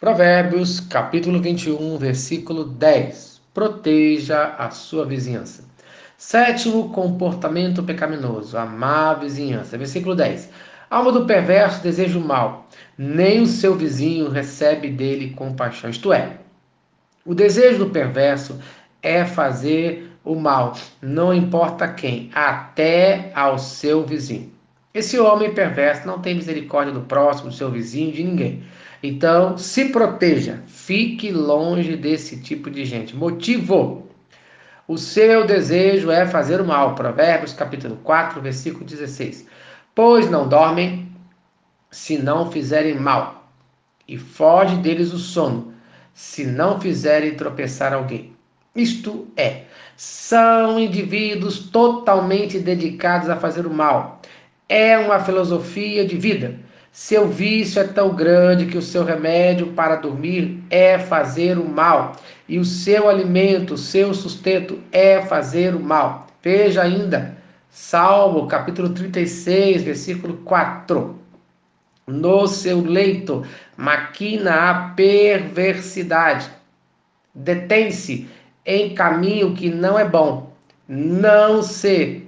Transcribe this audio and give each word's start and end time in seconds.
Provérbios, 0.00 0.80
capítulo 0.80 1.42
21, 1.42 1.98
versículo 1.98 2.64
10. 2.64 3.42
Proteja 3.52 4.54
a 4.56 4.70
sua 4.70 5.04
vizinhança. 5.04 5.62
Sétimo 6.16 6.88
comportamento 6.88 7.82
pecaminoso, 7.82 8.56
amar 8.56 9.16
a 9.16 9.18
vizinhança. 9.18 9.76
Versículo 9.76 10.14
10. 10.14 10.48
Alma 10.88 11.12
do 11.12 11.26
perverso 11.26 11.82
deseja 11.82 12.18
o 12.18 12.24
mal, 12.24 12.66
nem 12.96 13.42
o 13.42 13.46
seu 13.46 13.74
vizinho 13.74 14.30
recebe 14.30 14.88
dele 14.88 15.34
compaixão. 15.34 15.90
Isto 15.90 16.14
é, 16.14 16.38
o 17.22 17.34
desejo 17.34 17.84
do 17.84 17.90
perverso 17.90 18.58
é 19.02 19.26
fazer 19.26 20.10
o 20.24 20.34
mal, 20.34 20.78
não 21.02 21.34
importa 21.34 21.86
quem, 21.86 22.30
até 22.34 23.30
ao 23.34 23.58
seu 23.58 24.06
vizinho. 24.06 24.50
Esse 24.94 25.20
homem 25.20 25.52
perverso 25.52 26.06
não 26.06 26.20
tem 26.20 26.34
misericórdia 26.34 26.94
do 26.94 27.02
próximo, 27.02 27.50
do 27.50 27.54
seu 27.54 27.70
vizinho, 27.70 28.12
de 28.12 28.24
ninguém. 28.24 28.64
Então, 29.02 29.56
se 29.56 29.86
proteja, 29.86 30.62
fique 30.66 31.32
longe 31.32 31.96
desse 31.96 32.40
tipo 32.40 32.70
de 32.70 32.84
gente. 32.84 33.16
Motivo: 33.16 34.06
o 34.86 34.98
seu 34.98 35.46
desejo 35.46 36.10
é 36.10 36.26
fazer 36.26 36.60
o 36.60 36.66
mal. 36.66 36.94
Provérbios 36.94 37.54
capítulo 37.54 37.96
4, 38.04 38.40
versículo 38.40 38.84
16. 38.84 39.46
Pois 39.94 40.30
não 40.30 40.48
dormem 40.48 41.10
se 41.90 42.18
não 42.18 42.50
fizerem 42.50 42.94
mal, 42.94 43.50
e 44.06 44.16
foge 44.16 44.76
deles 44.76 45.12
o 45.12 45.18
sono, 45.18 45.74
se 46.14 46.44
não 46.44 46.80
fizerem 46.80 47.34
tropeçar 47.34 47.92
alguém. 47.92 48.32
Isto 48.76 49.26
é, 49.36 49.64
são 49.96 50.78
indivíduos 50.78 51.58
totalmente 51.58 52.60
dedicados 52.60 53.28
a 53.28 53.36
fazer 53.36 53.66
o 53.66 53.74
mal. 53.74 54.20
É 54.68 54.96
uma 54.98 55.18
filosofia 55.18 56.06
de 56.06 56.16
vida 56.16 56.60
seu 56.92 57.28
vício 57.28 57.80
é 57.80 57.86
tão 57.86 58.16
grande 58.16 58.66
que 58.66 58.76
o 58.76 58.82
seu 58.82 59.04
remédio 59.04 59.68
para 59.74 59.94
dormir 59.94 60.60
é 60.68 60.98
fazer 60.98 61.56
o 61.56 61.68
mal, 61.68 62.16
e 62.48 62.58
o 62.58 62.64
seu 62.64 63.08
alimento, 63.08 63.74
o 63.74 63.78
seu 63.78 64.12
sustento 64.12 64.80
é 64.90 65.22
fazer 65.22 65.72
o 65.76 65.80
mal. 65.80 66.26
Veja 66.42 66.82
ainda, 66.82 67.36
Salmo 67.70 68.48
capítulo 68.48 68.88
36, 68.88 69.84
versículo 69.84 70.38
4. 70.38 71.16
No 72.08 72.48
seu 72.48 72.80
leito 72.80 73.46
maquina 73.76 74.70
a 74.70 74.88
perversidade. 74.90 76.50
Detém-se 77.32 78.28
em 78.66 78.94
caminho 78.94 79.54
que 79.54 79.70
não 79.70 79.96
é 79.96 80.04
bom. 80.04 80.52
Não 80.88 81.62
se 81.62 82.26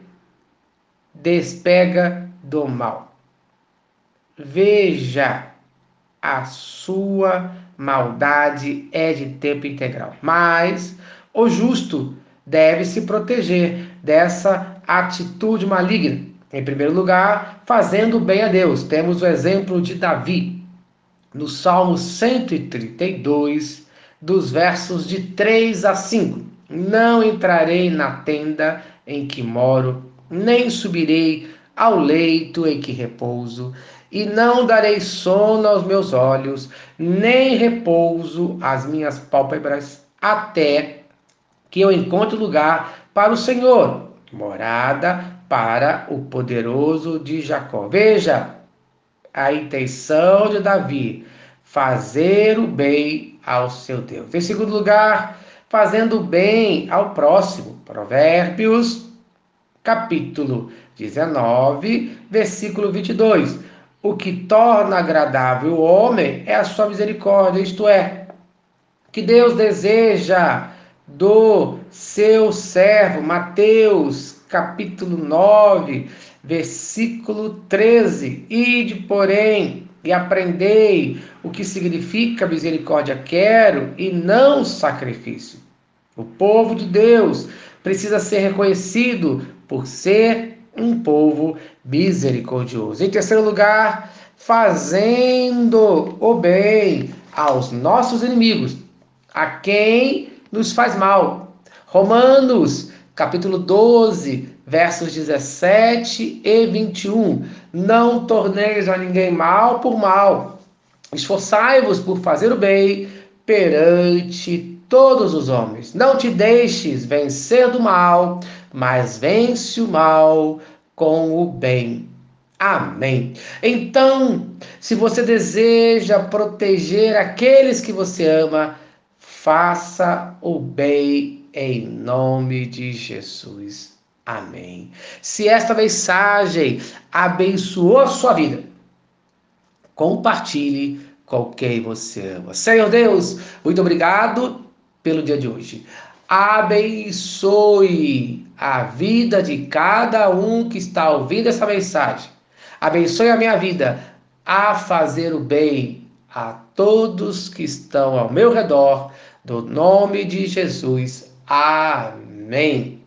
despega 1.13 2.31
do 2.45 2.69
mal 2.69 3.12
veja, 4.37 5.47
a 6.21 6.45
sua 6.45 7.51
maldade 7.77 8.89
é 8.93 9.13
de 9.13 9.27
tempo 9.27 9.67
integral. 9.67 10.17
Mas 10.23 10.97
o 11.35 11.49
justo 11.49 12.15
deve 12.47 12.85
se 12.85 13.03
proteger 13.03 13.89
dessa 14.03 14.81
atitude 14.87 15.67
maligna. 15.67 16.21
Em 16.53 16.63
primeiro 16.63 16.93
lugar, 16.93 17.63
fazendo 17.65 18.21
bem 18.21 18.43
a 18.43 18.49
Deus. 18.49 18.83
Temos 18.83 19.23
o 19.23 19.27
exemplo 19.27 19.81
de 19.81 19.95
Davi, 19.95 20.63
no 21.33 21.49
Salmo 21.49 21.97
132, 21.97 23.87
dos 24.21 24.53
versos 24.53 25.09
de 25.09 25.23
3 25.23 25.85
a 25.85 25.95
5. 25.95 26.43
Não 26.69 27.23
entrarei 27.23 27.91
na 27.91 28.17
tenda 28.19 28.83
em 29.07 29.27
que 29.27 29.43
moro, 29.43 30.13
nem 30.31 30.69
subirei 30.69 31.51
ao 31.77 31.99
leito 31.99 32.67
em 32.67 32.81
que 32.81 32.93
repouso, 32.93 33.73
e 34.11 34.27
não 34.27 34.67
darei 34.67 35.01
sono 35.01 35.67
aos 35.67 35.85
meus 35.85 36.13
olhos, 36.13 36.69
nem 36.99 37.57
repouso 37.57 38.59
às 38.61 38.85
minhas 38.85 39.19
pálpebras, 39.19 40.05
até 40.21 41.03
que 41.71 41.81
eu 41.81 41.91
encontre 41.91 42.37
lugar 42.37 43.09
para 43.15 43.33
o 43.33 43.37
Senhor, 43.37 44.09
morada 44.31 45.25
para 45.49 46.07
o 46.11 46.21
poderoso 46.21 47.19
de 47.19 47.41
Jacó. 47.41 47.89
Veja 47.89 48.57
a 49.33 49.53
intenção 49.53 50.51
de 50.51 50.61
Davi, 50.61 51.27
fazer 51.63 52.59
o 52.59 52.67
bem 52.67 53.39
ao 53.45 53.71
seu 53.71 54.03
Deus. 54.03 54.35
Em 54.35 54.41
segundo 54.41 54.73
lugar, 54.73 55.39
fazendo 55.69 56.21
o 56.21 56.25
bem 56.25 56.91
ao 56.91 57.11
próximo. 57.11 57.81
Provérbios, 57.85 59.12
capítulo 59.83 60.71
19, 60.97 62.19
versículo 62.31 62.93
22 62.93 63.73
o 64.03 64.17
que 64.17 64.33
torna 64.33 64.99
agradável 64.99 65.75
o 65.75 65.81
homem 65.81 66.43
é 66.45 66.57
a 66.57 66.65
sua 66.65 66.89
misericórdia, 66.89 67.61
isto 67.61 67.87
é, 67.87 68.27
que 69.13 69.23
Deus 69.23 69.55
deseja 69.55 70.73
do 71.07 71.79
seu 71.89 72.53
servo, 72.53 73.23
Mateus 73.23 74.41
capítulo 74.49 75.17
9, 75.17 76.09
versículo 76.43 77.63
13. 77.69 78.45
Ide, 78.51 78.95
porém, 79.07 79.89
e 80.03 80.13
aprendei 80.13 81.23
o 81.43 81.51
que 81.51 81.65
significa 81.65 82.47
misericórdia 82.47 83.17
quero 83.17 83.95
e 83.97 84.11
não 84.11 84.65
sacrifício. 84.65 85.61
O 86.17 86.25
povo 86.25 86.75
de 86.75 86.87
Deus 86.87 87.49
precisa 87.85 88.19
ser 88.19 88.41
reconhecido 88.41 89.47
por 89.73 89.87
ser 89.87 90.59
um 90.77 91.01
povo 91.01 91.57
misericordioso. 91.83 93.03
Em 93.03 93.09
terceiro 93.09 93.43
lugar, 93.43 94.13
fazendo 94.37 96.15
o 96.21 96.35
bem 96.35 97.09
aos 97.35 97.73
nossos 97.73 98.23
inimigos, 98.23 98.77
a 99.33 99.47
quem 99.47 100.29
nos 100.53 100.73
faz 100.73 100.95
mal. 100.95 101.57
Romanos, 101.87 102.91
capítulo 103.15 103.57
12, 103.57 104.47
versos 104.67 105.15
17 105.15 106.43
e 106.45 106.67
21. 106.67 107.43
Não 107.73 108.27
torneis 108.27 108.91
a 108.91 108.99
ninguém 108.99 109.31
mal 109.31 109.81
por 109.81 109.99
mal. 109.99 110.61
Esforçai-vos 111.15 111.99
por 111.99 112.19
fazer 112.19 112.53
o 112.53 112.59
bem 112.59 113.09
perante 113.47 114.72
todos 114.93 115.33
os 115.33 115.49
homens. 115.49 115.95
Não 115.95 116.19
te 116.19 116.29
deixes 116.29 117.07
vencer 117.07 117.71
do 117.71 117.81
mal, 117.81 118.41
mas 118.75 119.17
vence 119.17 119.81
o 119.81 119.89
mal 119.89 120.61
com 120.95 121.43
o 121.43 121.51
bem. 121.51 122.07
Amém. 122.59 123.33
Então, 123.63 124.49
se 124.81 124.95
você 124.95 125.23
deseja 125.23 126.19
proteger 126.19 127.17
aqueles 127.17 127.81
que 127.81 127.91
você 127.91 128.27
ama, 128.27 128.79
faça 129.19 130.37
o 130.43 130.59
bem 130.59 131.47
em 131.55 131.87
nome 131.87 132.67
de 132.67 132.93
Jesus. 132.93 133.95
Amém. 134.27 134.91
Se 135.23 135.49
esta 135.49 135.73
mensagem 135.73 136.83
abençoou 137.11 138.07
sua 138.09 138.35
vida, 138.35 138.63
compartilhe 139.95 141.01
com 141.25 141.47
quem 141.47 141.81
você 141.81 142.35
ama. 142.37 142.53
Senhor 142.53 142.91
Deus, 142.91 143.39
muito 143.65 143.81
obrigado 143.81 144.62
pelo 145.03 145.23
dia 145.23 145.39
de 145.39 145.49
hoje 145.49 145.87
abençoe 146.35 147.85
a 148.57 148.85
vida 148.85 149.43
de 149.43 149.67
cada 149.67 150.31
um 150.31 150.67
que 150.67 150.79
está 150.79 151.11
ouvindo 151.11 151.49
essa 151.49 151.67
mensagem. 151.67 152.31
Abençoe 152.81 153.29
a 153.29 153.37
minha 153.37 153.55
vida 153.59 154.03
a 154.47 154.75
fazer 154.75 155.35
o 155.35 155.41
bem 155.41 156.09
a 156.35 156.55
todos 156.75 157.51
que 157.51 157.65
estão 157.65 158.19
ao 158.19 158.33
meu 158.33 158.51
redor, 158.51 159.13
do 159.45 159.61
nome 159.61 160.25
de 160.25 160.47
Jesus. 160.47 161.31
Amém. 161.47 163.03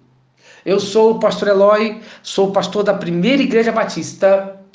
Eu 0.64 0.80
sou 0.80 1.14
o 1.16 1.20
pastor 1.20 1.48
Eloy, 1.48 2.00
sou 2.22 2.52
pastor 2.52 2.84
da 2.84 2.94
Primeira 2.94 3.42
Igreja 3.42 3.72
Batista 3.72 4.56